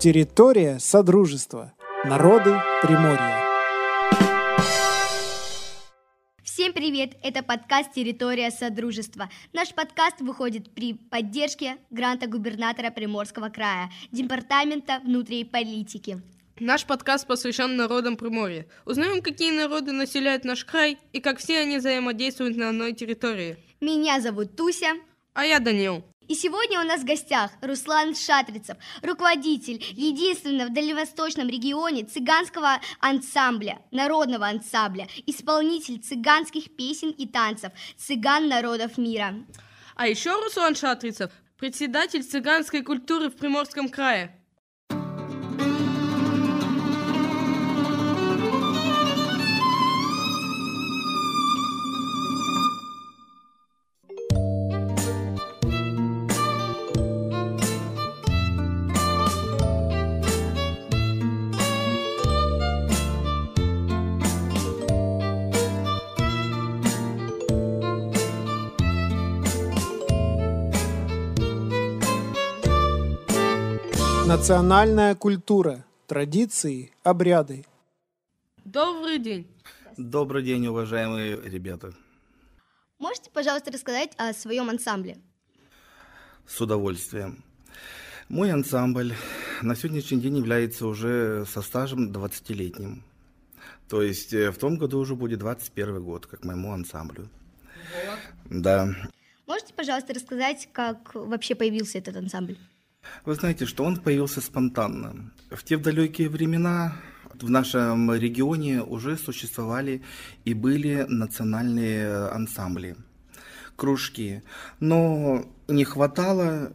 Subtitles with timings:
[0.00, 1.72] Территория Содружества.
[2.04, 3.44] Народы Приморья.
[6.44, 7.14] Всем привет!
[7.20, 9.28] Это подкаст «Территория Содружества».
[9.52, 16.22] Наш подкаст выходит при поддержке гранта губернатора Приморского края, Департамента внутренней политики.
[16.60, 18.66] Наш подкаст посвящен народам Приморья.
[18.84, 23.56] Узнаем, какие народы населяют наш край и как все они взаимодействуют на одной территории.
[23.80, 24.94] Меня зовут Туся.
[25.34, 26.04] А я Данил.
[26.28, 33.80] И сегодня у нас в гостях Руслан Шатрицев, руководитель единственного в Дальневосточном регионе цыганского ансамбля,
[33.90, 39.34] народного ансамбля, исполнитель цыганских песен и танцев, цыган народов мира.
[39.96, 44.37] А еще Руслан Шатрицев, председатель цыганской культуры в Приморском крае.
[74.38, 77.66] Национальная культура, традиции, обряды.
[78.64, 79.48] Добрый день.
[79.96, 81.92] Добрый день, уважаемые ребята.
[83.00, 85.18] Можете, пожалуйста, рассказать о своем ансамбле?
[86.46, 87.42] С удовольствием.
[88.28, 89.12] Мой ансамбль
[89.60, 93.02] на сегодняшний день является уже со стажем 20-летним.
[93.88, 97.28] То есть э, в том году уже будет 21 год, как моему ансамблю.
[98.06, 98.18] Вот.
[98.62, 98.94] Да.
[99.48, 102.56] Можете, пожалуйста, рассказать, как вообще появился этот ансамбль?
[103.24, 105.32] Вы знаете, что он появился спонтанно.
[105.50, 106.94] В те далекие времена
[107.34, 110.02] в нашем регионе уже существовали
[110.44, 112.96] и были национальные ансамбли,
[113.76, 114.42] кружки.
[114.80, 116.72] Но не хватало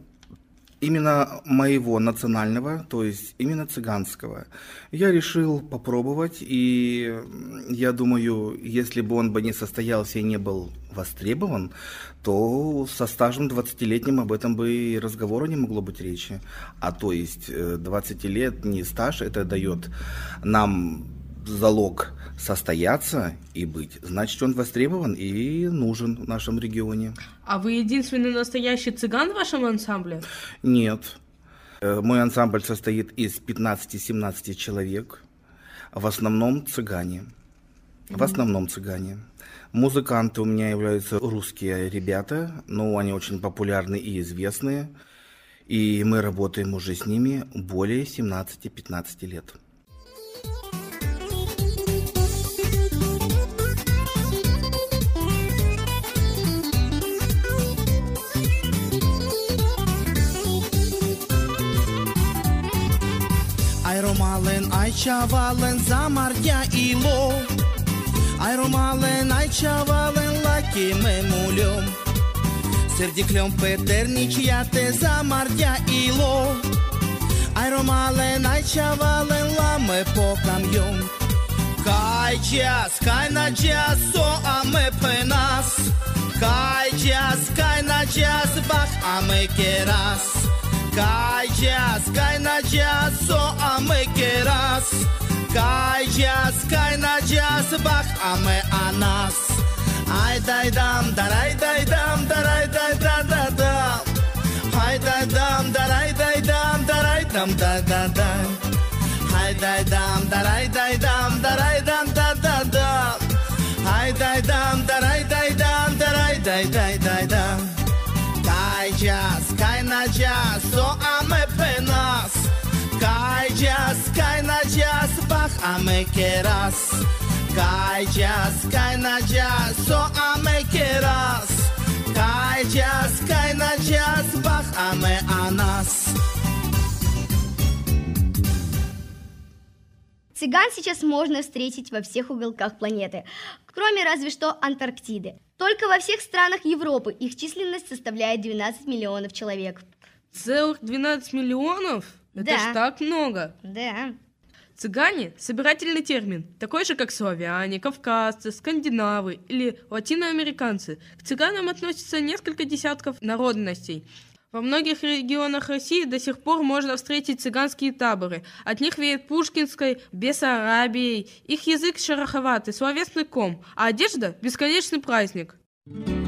[0.80, 4.46] именно моего национального, то есть именно цыганского.
[4.92, 7.14] Я решил попробовать, и
[7.70, 11.72] я думаю, если бы он бы не состоялся и не был востребован,
[12.22, 16.40] то со стажем 20-летним об этом бы и разговора не могло быть речи.
[16.80, 19.90] А то есть 20 лет не стаж, это дает
[20.44, 21.06] нам
[21.46, 27.14] залог состояться и быть, значит, он востребован и нужен в нашем регионе.
[27.44, 30.22] А вы единственный настоящий цыган в вашем ансамбле?
[30.62, 31.16] Нет.
[31.80, 35.22] Э, мой ансамбль состоит из 15-17 человек,
[35.92, 37.24] в основном цыгане.
[38.10, 39.18] В основном цыгане.
[39.72, 44.88] Музыканты у меня являются русские ребята, но они очень популярны и известные.
[45.66, 49.54] И мы работаем уже с ними более 17-15 лет.
[64.84, 67.32] Romalen, ay chavalen, zamardya ilo.
[68.40, 71.84] Ay chavalen, лаки мемулем.
[72.96, 76.54] Сердиклем петерничьяте замардя ило.
[77.54, 81.08] Ay chavalen, ламе по камьон.
[81.84, 84.26] Кай час, кай на час, со
[84.58, 85.76] аме пенас.
[86.40, 90.63] Кай час, кай на час, бах, аме керас.
[90.94, 93.40] Кай час, кай на час, со
[93.74, 94.88] аме керас.
[95.52, 99.36] Кай час, кай на час, бах, аме анас.
[100.22, 104.00] Ай дай дам, дарай дай дам, дарай дай да да дам.
[104.86, 108.30] Ай дай дам, дарай дай дам, дарай дам да да да.
[109.42, 113.16] Ай дай дам, дарай дай дам, дарай дам да да да.
[113.98, 115.90] Ай дай дам, дарай дай дам,
[126.14, 126.90] керас.
[127.54, 131.50] Кай час, кай на час, со аме керас.
[132.14, 136.08] Кай час, кай на час, бах аме анас.
[140.34, 143.24] Цыган сейчас можно встретить во всех уголках планеты,
[143.66, 145.38] кроме разве что Антарктиды.
[145.56, 149.82] Только во всех странах Европы их численность составляет 12 миллионов человек.
[150.34, 152.04] Целых 12 миллионов?
[152.34, 152.58] Это Да.
[152.58, 153.54] ж так много.
[153.62, 154.14] Да.
[154.76, 160.98] Цыгане– собирательный термин, такой же, как славяне, кавказцы, скандинавы или латиноамериканцы.
[161.16, 164.04] К цыганам относятся несколько десятков народностей.
[164.50, 168.44] Во многих регионах России до сих пор можно встретить цыганские таборы.
[168.64, 171.30] От них веет Пушкинской, Бессарабией.
[171.44, 175.56] Их язык шероховатый, словесный ком, а одежда– бесконечный праздник.
[175.86, 176.23] что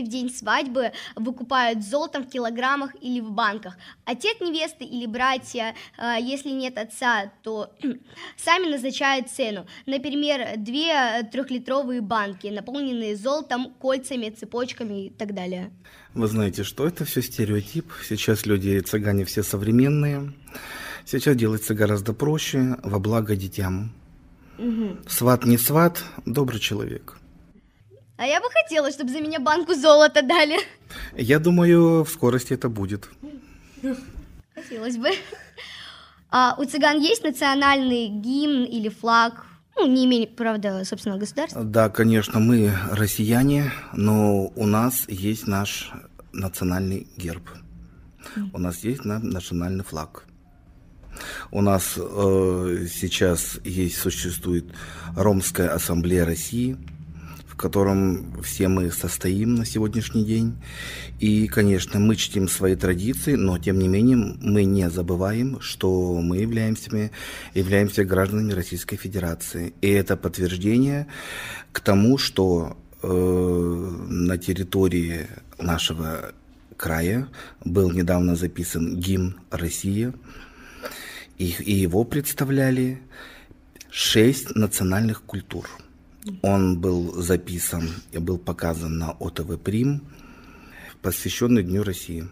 [0.00, 3.76] невесты в день свадьбы выкупают золотом в килограммах или в банках.
[4.04, 7.70] Отец невесты или братья, э, если нет отца, то
[8.36, 9.66] сами назначают цену.
[9.86, 15.70] Например, две трехлитровые банки, наполненные золотом, кольцами, цепочками и так далее.
[16.14, 17.86] Вы знаете, что это все стереотип.
[18.08, 20.32] Сейчас люди, цыгане все современные.
[21.06, 23.92] Сейчас делается гораздо проще, во благо детям.
[24.58, 25.08] Угу.
[25.08, 27.19] Сват не сват, добрый человек.
[28.20, 30.58] А я бы хотела, чтобы за меня банку золота дали.
[31.16, 33.08] Я думаю, в скорости это будет.
[34.54, 35.08] Хотелось бы.
[36.30, 39.46] А у цыган есть национальный гимн или флаг?
[39.74, 41.64] Ну, не имеет, правда, собственного государства.
[41.64, 45.90] Да, конечно, мы россияне, но у нас есть наш
[46.34, 47.48] национальный герб.
[48.52, 50.24] У нас есть национальный флаг.
[51.50, 54.66] У нас э, сейчас есть, существует
[55.16, 56.76] Ромская ассамблея России–
[57.60, 60.56] котором все мы состоим на сегодняшний день.
[61.18, 66.38] И, конечно, мы чтим свои традиции, но, тем не менее, мы не забываем, что мы
[66.38, 67.10] являемся,
[67.54, 69.74] являемся гражданами Российской Федерации.
[69.82, 71.06] И это подтверждение
[71.72, 73.06] к тому, что э,
[74.08, 75.26] на территории
[75.58, 76.32] нашего
[76.78, 77.28] края
[77.62, 80.14] был недавно записан гимн России,
[81.36, 83.02] и, и его представляли
[83.90, 85.68] шесть национальных культур–
[86.42, 90.02] он был записан и был показан на ОТВ Прим,
[91.02, 92.28] посвященный Дню России.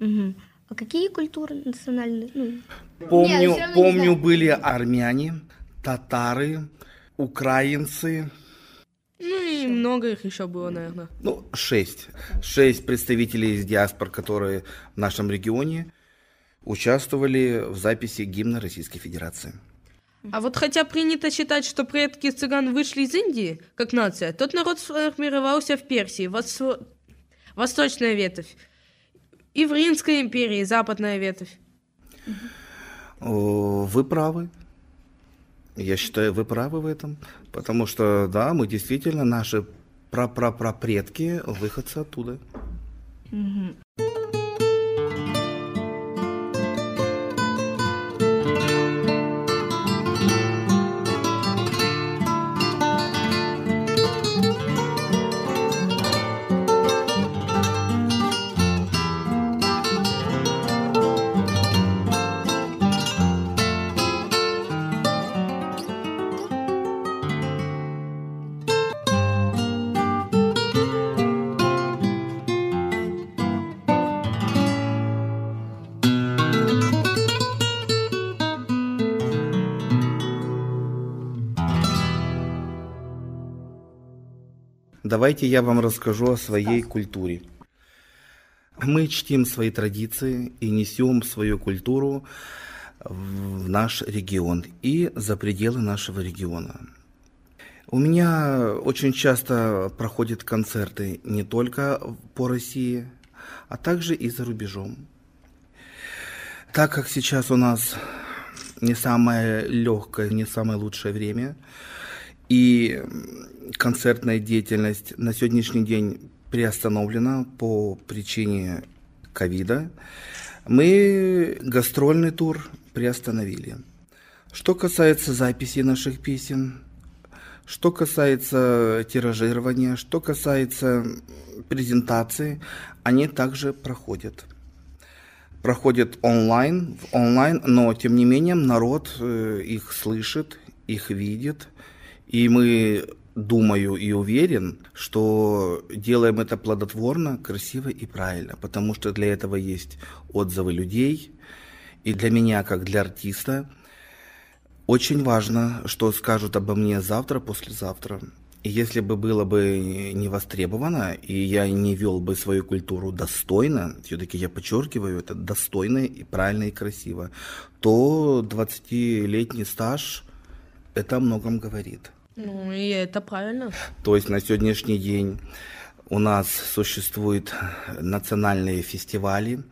[0.00, 0.34] Угу.
[0.68, 2.30] А какие культуры национальные?
[2.34, 2.60] Ну...
[3.08, 5.40] Помню, Нет, помню были армяне,
[5.82, 6.68] татары,
[7.16, 8.30] украинцы.
[9.20, 11.08] Ну и много их еще было, наверное.
[11.20, 12.08] Ну, шесть.
[12.42, 14.64] Шесть представителей из диаспор, которые
[14.94, 15.92] в нашем регионе
[16.62, 19.54] участвовали в записи гимна Российской Федерации.
[20.32, 24.78] А вот хотя принято считать, что предки цыган вышли из Индии, как нация, тот народ
[24.78, 26.60] сформировался в Персии, Вос...
[27.54, 28.56] восточная ветвь,
[29.54, 31.58] и в Римской империи, западная ветвь.
[33.20, 34.48] Вы правы.
[35.76, 37.16] Я считаю, вы правы в этом.
[37.52, 39.64] Потому что, да, мы действительно, наши
[40.10, 42.38] прапрапрапредки выходцы оттуда.
[43.30, 43.76] Угу.
[85.08, 87.40] Давайте я вам расскажу о своей культуре.
[88.82, 92.26] Мы чтим свои традиции и несем свою культуру
[93.00, 96.78] в наш регион и за пределы нашего региона.
[97.86, 101.98] У меня очень часто проходят концерты не только
[102.34, 103.08] по России,
[103.70, 105.06] а также и за рубежом.
[106.74, 107.96] Так как сейчас у нас
[108.82, 111.56] не самое легкое, не самое лучшее время,
[112.50, 113.02] и
[113.76, 118.82] концертная деятельность на сегодняшний день приостановлена по причине
[119.32, 119.90] ковида.
[120.66, 123.76] Мы гастрольный тур приостановили.
[124.52, 126.80] Что касается записи наших песен,
[127.66, 131.04] что касается тиражирования, что касается
[131.68, 132.60] презентации,
[133.02, 134.46] они также проходят.
[135.62, 141.68] Проходят онлайн, в онлайн, но тем не менее народ э, их слышит, их видит,
[142.26, 143.04] и мы
[143.46, 149.98] думаю и уверен, что делаем это плодотворно, красиво и правильно, потому что для этого есть
[150.32, 151.32] отзывы людей,
[152.04, 153.70] и для меня, как для артиста,
[154.86, 158.20] очень важно, что скажут обо мне завтра, послезавтра.
[158.64, 163.96] И если бы было бы не востребовано, и я не вел бы свою культуру достойно,
[164.02, 167.30] все-таки я подчеркиваю, это достойно и правильно и красиво,
[167.80, 170.24] то 20-летний стаж
[170.94, 172.10] это о многом говорит.
[172.38, 173.72] Ну, и это правильно.
[174.04, 175.40] То есть на сегодняшний день
[176.08, 177.52] у нас существуют
[178.00, 179.64] национальные фестивали,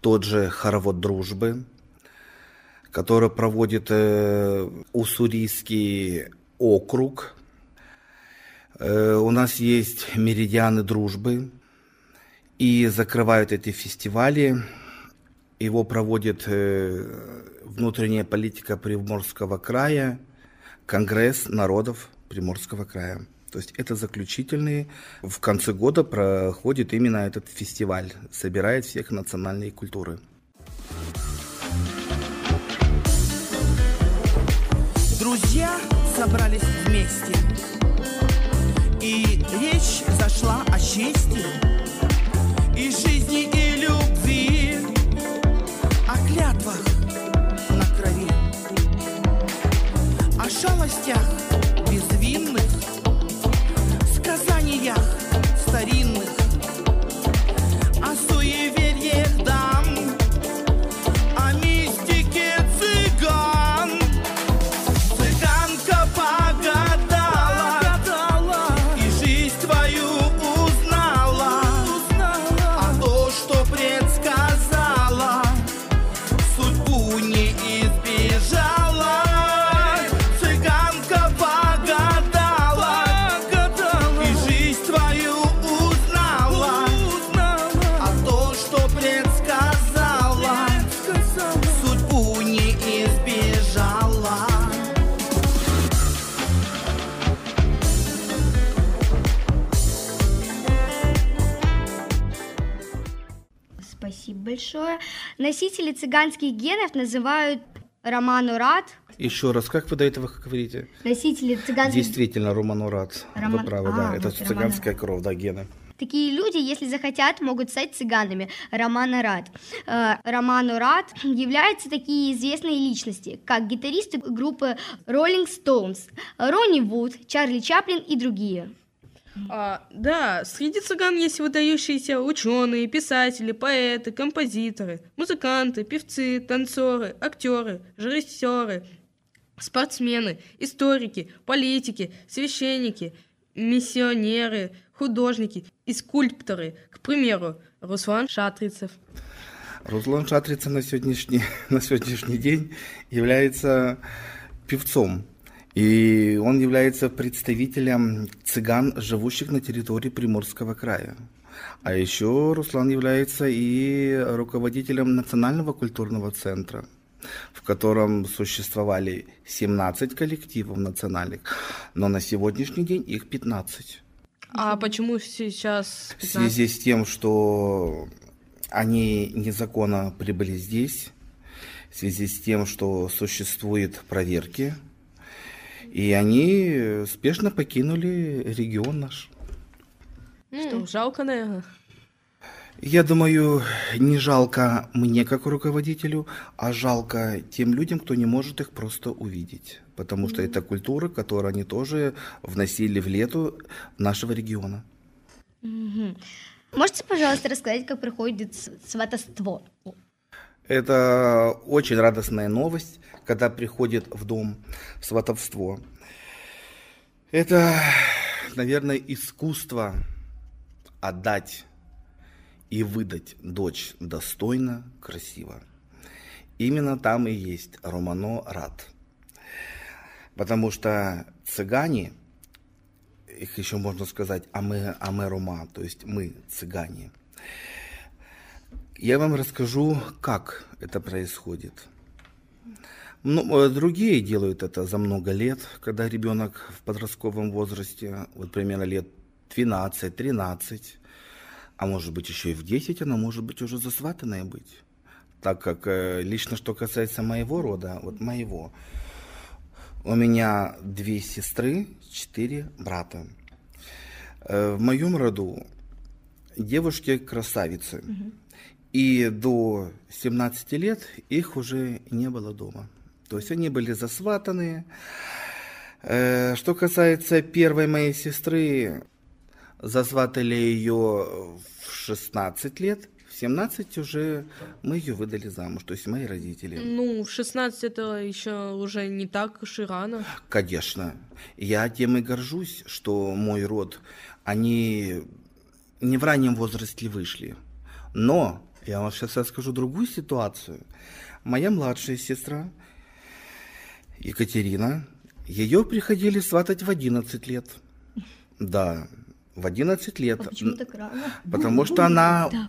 [0.00, 1.64] тот же хоровод дружбы,
[2.90, 7.34] который проводит э, Уссурийский округ.
[8.78, 11.50] Э, у нас есть меридианы дружбы,
[12.58, 14.62] и закрывают эти фестивали.
[15.58, 20.18] Его проводит э, внутренняя политика Приморского края,
[20.86, 23.26] Конгресс народов Приморского края.
[23.50, 24.88] То есть это заключительный.
[25.22, 30.18] В конце года проходит именно этот фестиваль, собирает всех национальные культуры.
[35.18, 35.80] Друзья
[36.16, 37.32] собрались вместе,
[39.00, 41.44] и речь зашла о чести,
[42.76, 44.78] и жизни, и любви,
[46.06, 46.93] о клятвах
[50.64, 51.43] шалостях
[104.74, 104.98] большое.
[105.38, 107.60] Носители цыганских генов называют
[108.02, 108.84] Романурат.
[109.16, 110.88] Еще раз, как вы до этого говорите?
[111.04, 113.26] Носители цыганских Действительно, Романурат.
[113.34, 114.16] Роман- Вы правы, А, да.
[114.16, 115.66] Это вот цыганская кровь, да, гены.
[115.96, 118.50] Такие люди, если захотят, могут стать цыганами.
[118.72, 119.48] Роман Рад.
[119.86, 124.76] Э, Роман Рад являются такие известные личности, как гитаристы группы
[125.06, 125.98] Rolling Stones,
[126.36, 128.70] Ронни Вуд, Чарли Чаплин и другие.
[129.48, 138.84] А, да, среди цыган есть выдающиеся ученые, писатели, поэты, композиторы, музыканты, певцы, танцоры, актеры, режиссеры,
[139.58, 143.14] спортсмены, историки, политики, священники,
[143.54, 146.76] миссионеры, художники и скульпторы.
[146.90, 148.92] К примеру, Руслан Шатрицев.
[149.84, 152.74] Руслан Шатрица на сегодняшний, на сегодняшний день
[153.10, 153.98] является
[154.66, 155.26] певцом.
[155.74, 161.16] И он является представителем цыган, живущих на территории Приморского края.
[161.82, 166.84] А еще Руслан является и руководителем Национального культурного центра,
[167.52, 171.40] в котором существовали 17 коллективов национальных,
[171.94, 174.02] но на сегодняшний день их 15.
[174.50, 176.30] А почему сейчас В 15?
[176.30, 178.08] связи с тем, что
[178.70, 181.10] они незаконно прибыли здесь,
[181.90, 184.74] в связи с тем, что существуют проверки,
[185.94, 189.30] и они спешно покинули регион наш.
[190.50, 191.62] М, жалко, наверное.
[192.80, 193.62] Я думаю,
[193.98, 199.80] не жалко мне как руководителю, а жалко тем людям, кто не может их просто увидеть.
[199.96, 203.56] Потому что это культура, которую они тоже вносили в лету
[203.98, 204.84] нашего региона.
[206.72, 209.62] Можете, пожалуйста, рассказать, как проходит с- сватовство?
[210.66, 214.56] Это очень радостная новость, когда приходит в дом
[215.02, 215.78] сватовство.
[217.30, 217.78] Это,
[218.56, 219.94] наверное, искусство
[221.02, 221.66] отдать
[222.70, 225.62] и выдать дочь достойно, красиво.
[226.56, 228.88] Именно там и есть Романо Рад.
[230.34, 232.12] Потому что цыгане,
[233.28, 237.10] их еще можно сказать аме, аме Рома, то есть мы цыгане.
[239.04, 241.88] Я вам расскажу, как это происходит.
[243.22, 248.84] Ну, э, другие делают это за много лет, когда ребенок в подростковом возрасте, вот примерно
[248.84, 249.06] лет
[249.54, 250.80] 12-13,
[251.76, 254.80] а может быть еще и в 10, она может быть уже засватанная быть.
[255.42, 258.72] Так как э, лично что касается моего рода, вот моего,
[260.02, 263.26] у меня две сестры, четыре брата.
[264.46, 265.66] Э, В моем роду
[266.56, 268.02] девушки красавицы.
[268.94, 272.88] И до 17 лет их уже не было дома.
[273.28, 274.84] То есть они были засватаны.
[276.02, 279.02] Э, Что касается первой моей сестры,
[279.82, 283.08] засватали ее в 16 лет.
[283.28, 284.46] В 17 уже
[284.82, 286.78] мы ее выдали замуж, то есть мои родители.
[286.78, 290.24] Ну, в 16 это еще уже не так уж и рано.
[290.48, 291.16] Конечно.
[291.56, 293.98] Я тем и горжусь, что мой род,
[294.44, 295.22] они
[296.00, 297.56] не в раннем возрасте вышли.
[298.14, 300.80] Но я вам сейчас расскажу другую ситуацию.
[301.44, 302.68] Моя младшая сестра
[304.18, 305.06] Екатерина,
[305.46, 307.66] ее приходили сватать в 11 лет.
[308.58, 309.08] Да,
[309.54, 310.40] в 11 лет.
[310.40, 311.22] А почему так рано?
[311.50, 312.68] Потому что она, Да.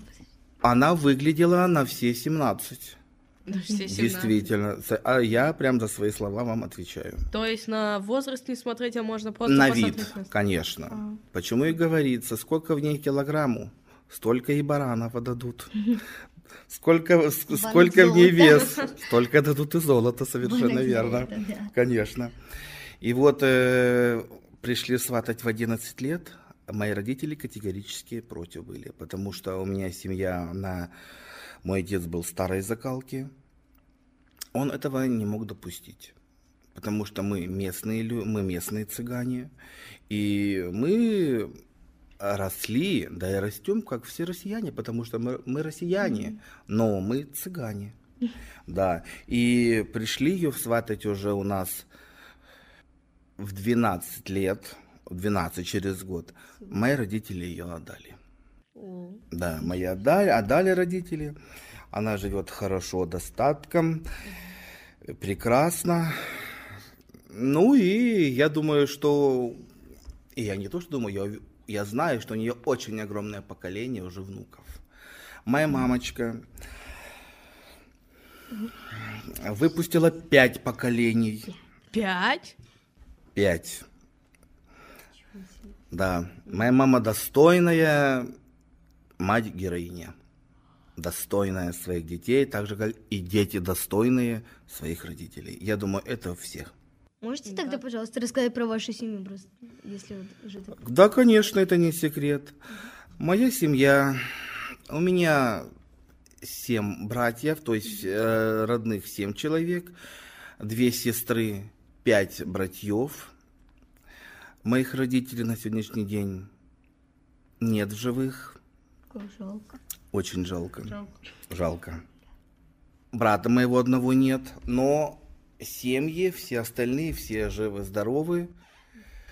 [0.62, 2.98] она выглядела на все 17.
[3.46, 3.98] Да, все 17.
[4.02, 4.78] Действительно.
[5.04, 7.18] А я прям за свои слова вам отвечаю.
[7.32, 10.88] То есть на возраст не смотреть, а можно просто На вид, конечно.
[10.92, 11.18] А.
[11.32, 13.72] Почему и говорится, сколько в ней килограмму,
[14.10, 15.70] столько и баранов отдадут.
[16.68, 21.12] Сколько, ск- сколько в ней вес, столько дадут и золото, совершенно Банок верно.
[21.12, 21.72] золота, да.
[21.74, 22.32] Конечно.
[23.02, 24.24] И вот э,
[24.62, 26.32] пришли сватать в 11 лет,
[26.66, 30.90] а мои родители категорически против были, потому что у меня семья, на...
[31.64, 33.30] мой отец был старой закалки,
[34.54, 36.14] он этого не мог допустить.
[36.74, 39.50] Потому что мы местные, мы местные цыгане,
[40.10, 41.54] и мы
[42.20, 47.94] росли, да и растем, как все россияне, потому что мы, мы россияне, но мы цыгане.
[48.68, 51.86] Да, и пришли ее сватать уже у нас
[53.38, 58.16] в 12 лет, в 12 через год, мои родители ее отдали.
[59.32, 61.36] Да, мои отдали, отдали родители.
[61.92, 64.04] Она живет хорошо, достатком,
[65.20, 66.12] прекрасно.
[67.30, 69.54] Ну и я думаю, что...
[70.36, 74.04] И я не то, что думаю, я, я знаю, что у нее очень огромное поколение
[74.04, 74.64] уже внуков.
[75.46, 76.42] Моя мамочка
[79.50, 81.44] выпустила пять поколений.
[81.92, 82.56] Пять?
[83.34, 83.84] Пять.
[85.92, 86.30] Да.
[86.46, 88.28] Моя мама достойная
[89.18, 90.14] мать-героиня.
[90.98, 95.58] Достойная своих детей, так же, как и дети достойные своих родителей.
[95.60, 96.74] Я думаю, это у всех.
[97.26, 99.48] Можете тогда, пожалуйста, рассказать про вашу семью просто,
[99.84, 100.92] если вот уже так.
[100.92, 102.54] Да, конечно, это не секрет.
[103.18, 104.16] Моя семья,
[104.90, 105.64] у меня
[106.44, 109.92] семь братьев, то есть э, родных семь человек,
[110.60, 111.72] две сестры,
[112.04, 113.32] пять братьев.
[114.62, 116.46] Моих родителей на сегодняшний день
[117.60, 118.56] нет в живых.
[119.12, 119.80] Как жалко.
[120.12, 121.08] Очень жалко.
[121.50, 122.04] Жалко.
[123.12, 125.20] Брата моего одного нет, но
[125.66, 128.50] семьи, все остальные, все живы-здоровы.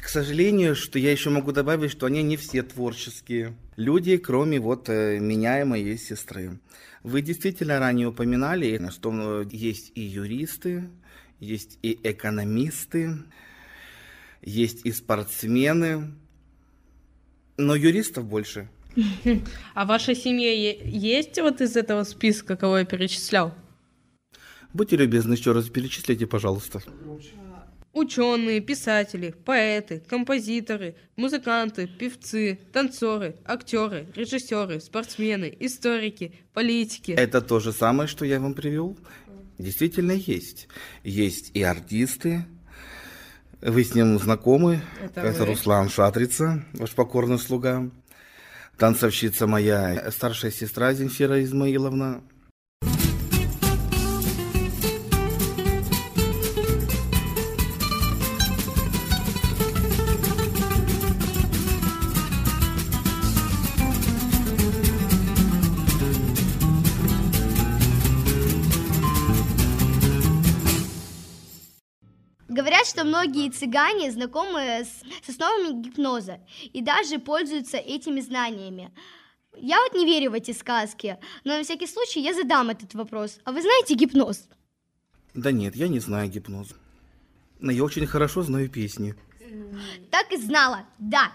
[0.02, 4.90] К сожалению, что я еще могу добавить, что они не все творческие люди, кроме вот
[4.90, 6.60] э, меня и моей сестры.
[7.04, 10.90] Вы действительно ранее упоминали, что э, есть и юристы,
[11.40, 13.16] есть и экономисты,
[14.42, 16.12] есть и спортсмены,
[17.58, 18.68] но юристов больше.
[19.74, 23.54] А в вашей семье е- есть вот из этого списка, кого я перечислял?
[24.74, 26.82] Будьте любезны, еще раз перечислите, пожалуйста.
[27.94, 37.12] Ученые, писатели, поэты, композиторы, музыканты, певцы, танцоры, актеры, режиссеры, спортсмены, историки, политики.
[37.12, 38.98] Это то же самое, что я вам привел.
[39.60, 40.68] Действительно есть.
[41.04, 42.46] Есть и артисты.
[43.62, 44.82] Вы с ним знакомы.
[45.00, 45.46] Это Это, вы.
[45.52, 47.92] Руслан Шатрица, ваш покорный слуга.
[48.80, 52.24] Танцовщица моя, старшая сестра Земфира Измаиловна.
[73.24, 76.40] Многие цыгане знакомы с, с основами гипноза
[76.74, 78.92] и даже пользуются этими знаниями.
[79.56, 83.40] Я вот не верю в эти сказки, но на всякий случай я задам этот вопрос.
[83.46, 84.50] А вы знаете гипноз?
[85.34, 86.76] Да нет, я не знаю гипноз.
[87.60, 89.16] Но я очень хорошо знаю песни.
[90.12, 91.32] Так и знала, да.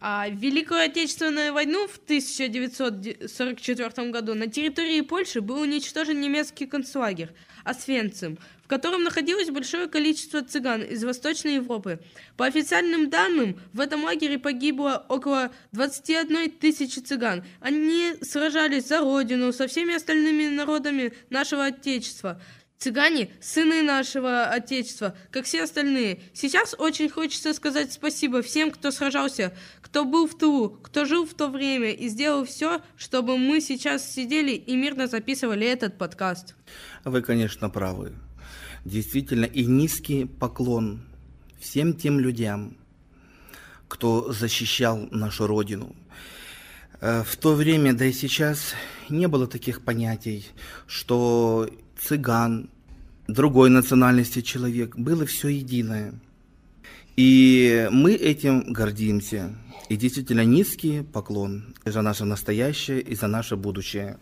[0.00, 7.32] А в Великую Отечественную войну в 1944 году на территории Польши был уничтожен немецкий концлагерь
[7.64, 12.00] Освенцим, в котором находилось большое количество цыган из Восточной Европы.
[12.36, 17.44] По официальным данным, в этом лагере погибло около 21 тысячи цыган.
[17.60, 22.40] Они сражались за родину со всеми остальными народами нашего Отечества.
[22.78, 26.20] Цыгане– сыны нашего Отечества, как все остальные.
[26.34, 31.34] Сейчас очень хочется сказать спасибо всем, кто сражался, кто был в тылу, кто жил в
[31.34, 36.56] то время и сделал все, чтобы мы сейчас сидели и мирно записывали этот подкаст.
[37.04, 38.12] Вы, конечно, правы.
[38.84, 41.00] Действительно, и низкий поклон
[41.58, 42.76] всем тем людям,
[43.88, 45.94] кто защищал нашу Родину.
[47.00, 48.74] Э, В то время, да и сейчас,
[49.08, 50.46] не было таких понятий,
[50.86, 51.68] что
[51.98, 52.68] цыган,
[53.26, 56.14] другой национальности человек, было все единое.
[57.16, 59.54] И мы этим гордимся.
[59.88, 64.18] И действительно низкий поклон за наше настоящее и за наше будущее.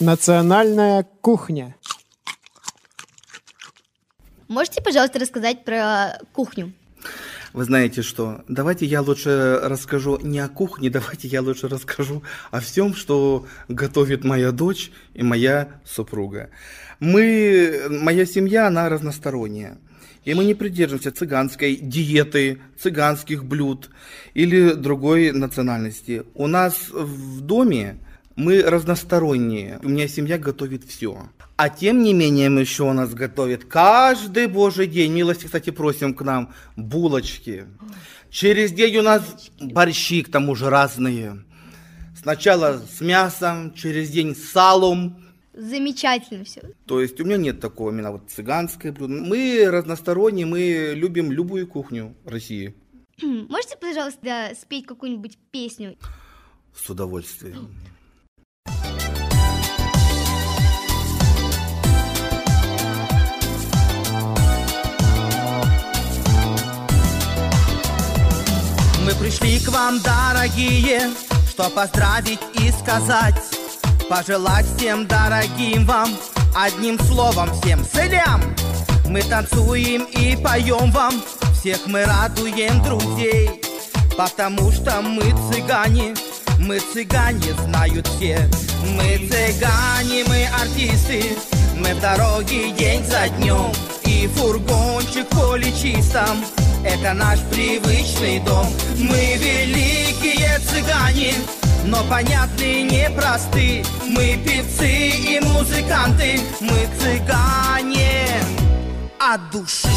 [0.00, 1.76] Национальная кухня.
[4.48, 6.72] Можете, пожалуйста, рассказать про кухню?
[7.52, 8.42] Вы знаете что?
[8.48, 14.24] Давайте я лучше расскажу не о кухне, давайте я лучше расскажу о всем, что готовит
[14.24, 16.48] моя дочь и моя супруга.
[16.98, 19.76] Мы, моя семья, она разносторонняя.
[20.24, 23.90] И мы не придерживаемся цыганской диеты, цыганских блюд
[24.32, 26.22] или другой национальности.
[26.34, 27.98] У нас в доме
[28.40, 29.78] мы разносторонние.
[29.82, 31.28] У меня семья готовит все.
[31.56, 35.12] А тем не менее, еще у нас готовят каждый божий день.
[35.12, 37.66] Милости, кстати, просим к нам булочки.
[38.30, 39.22] Через день у нас
[39.60, 41.44] борщи, к тому же разные.
[42.18, 45.22] Сначала с мясом, через день с салом.
[45.52, 46.62] Замечательно все.
[46.86, 49.14] То есть у меня нет такого именно вот цыганское блюдо.
[49.14, 52.74] Мы разносторонние, мы любим любую кухню России.
[53.22, 55.98] Можете, пожалуйста, спеть какую-нибудь песню?
[56.74, 57.68] С удовольствием.
[69.10, 71.10] Мы пришли к вам, дорогие,
[71.48, 73.34] что поздравить и сказать,
[74.08, 76.16] пожелать всем дорогим вам,
[76.56, 78.40] одним словом всем целям.
[79.08, 81.20] Мы танцуем и поем вам,
[81.58, 83.60] всех мы радуем друзей,
[84.16, 86.14] потому что мы цыгане,
[86.60, 88.48] мы цыгане знают все.
[88.94, 91.36] Мы цыгане, мы артисты,
[91.74, 93.72] мы в дороге день за днем,
[94.26, 96.44] фургончик в поле чистом,
[96.84, 98.66] это наш привычный дом.
[98.96, 101.34] Мы великие цыгане,
[101.84, 103.84] но понятны непросты.
[104.06, 108.26] Мы певцы и музыканты, мы цыгане
[109.18, 109.88] от души.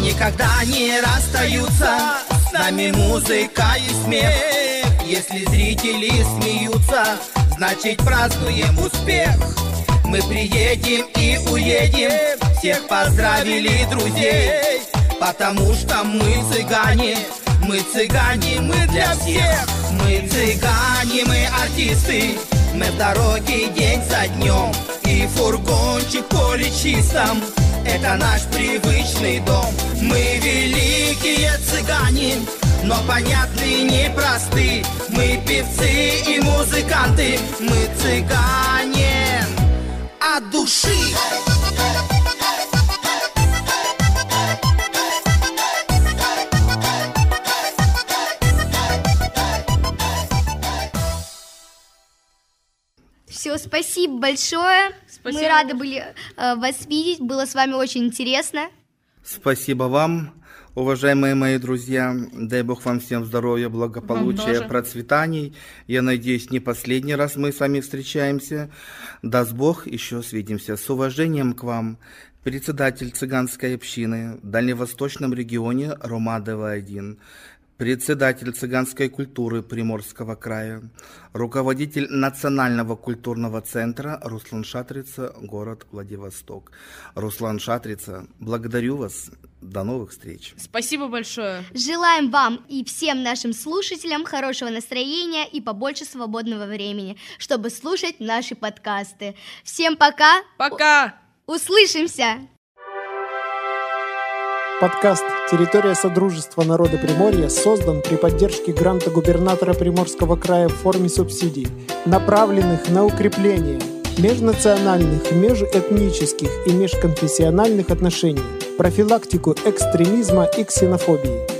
[0.00, 1.98] Никогда не расстаются
[2.48, 4.55] с нами музыка и смех.
[5.08, 7.16] Если зрители смеются,
[7.56, 9.36] значит празднуем успех.
[10.04, 12.10] Мы приедем и уедем,
[12.58, 14.80] всех поздравили друзей,
[15.20, 17.18] потому что мы цыгане,
[17.62, 19.68] мы цыгане, мы для всех.
[19.92, 22.36] Мы цыгане, мы артисты,
[22.74, 24.72] мы в дороге день за днем,
[25.04, 27.40] и фургончик поле чистом,
[27.86, 29.72] это наш привычный дом.
[30.02, 32.38] Мы великие цыгане,
[32.86, 34.84] но понятны и непросты.
[35.10, 39.44] Мы певцы и музыканты, мы цыгане
[40.20, 40.88] от души.
[53.28, 54.92] Все, спасибо большое.
[55.08, 55.40] Спасибо.
[55.40, 56.04] Мы рады были
[56.36, 57.20] э, вас видеть.
[57.20, 58.68] Было с вами очень интересно.
[59.24, 60.32] Спасибо вам,
[60.76, 62.14] уважаемые мои друзья.
[62.32, 65.56] Дай Бог вам всем здоровья, благополучия, процветаний.
[65.86, 68.70] Я надеюсь, не последний раз мы с вами встречаемся.
[69.22, 70.76] Даст Бог, еще свидимся.
[70.76, 71.98] С уважением к вам,
[72.44, 77.16] председатель цыганской общины в Дальневосточном регионе Ромадова-1,
[77.76, 80.82] председатель цыганской культуры Приморского края,
[81.32, 86.72] руководитель Национального культурного центра Руслан Шатрица, город Владивосток.
[87.14, 89.30] Руслан Шатрица, благодарю вас.
[89.62, 90.54] До новых встреч.
[90.58, 91.64] Спасибо большое.
[91.72, 98.54] Желаем вам и всем нашим слушателям хорошего настроения и побольше свободного времени, чтобы слушать наши
[98.54, 99.34] подкасты.
[99.64, 100.42] Всем пока.
[100.58, 101.18] Пока!
[101.46, 102.46] Услышимся.
[104.78, 111.66] Подкаст «Территория Содружества народа Приморья» создан при поддержке гранта губернатора Приморского края в форме субсидий,
[112.04, 113.80] направленных на укрепление
[114.18, 118.42] межнациональных, межэтнических и межконфессиональных отношений,
[118.76, 121.55] профилактику экстремизма и ксенофобии.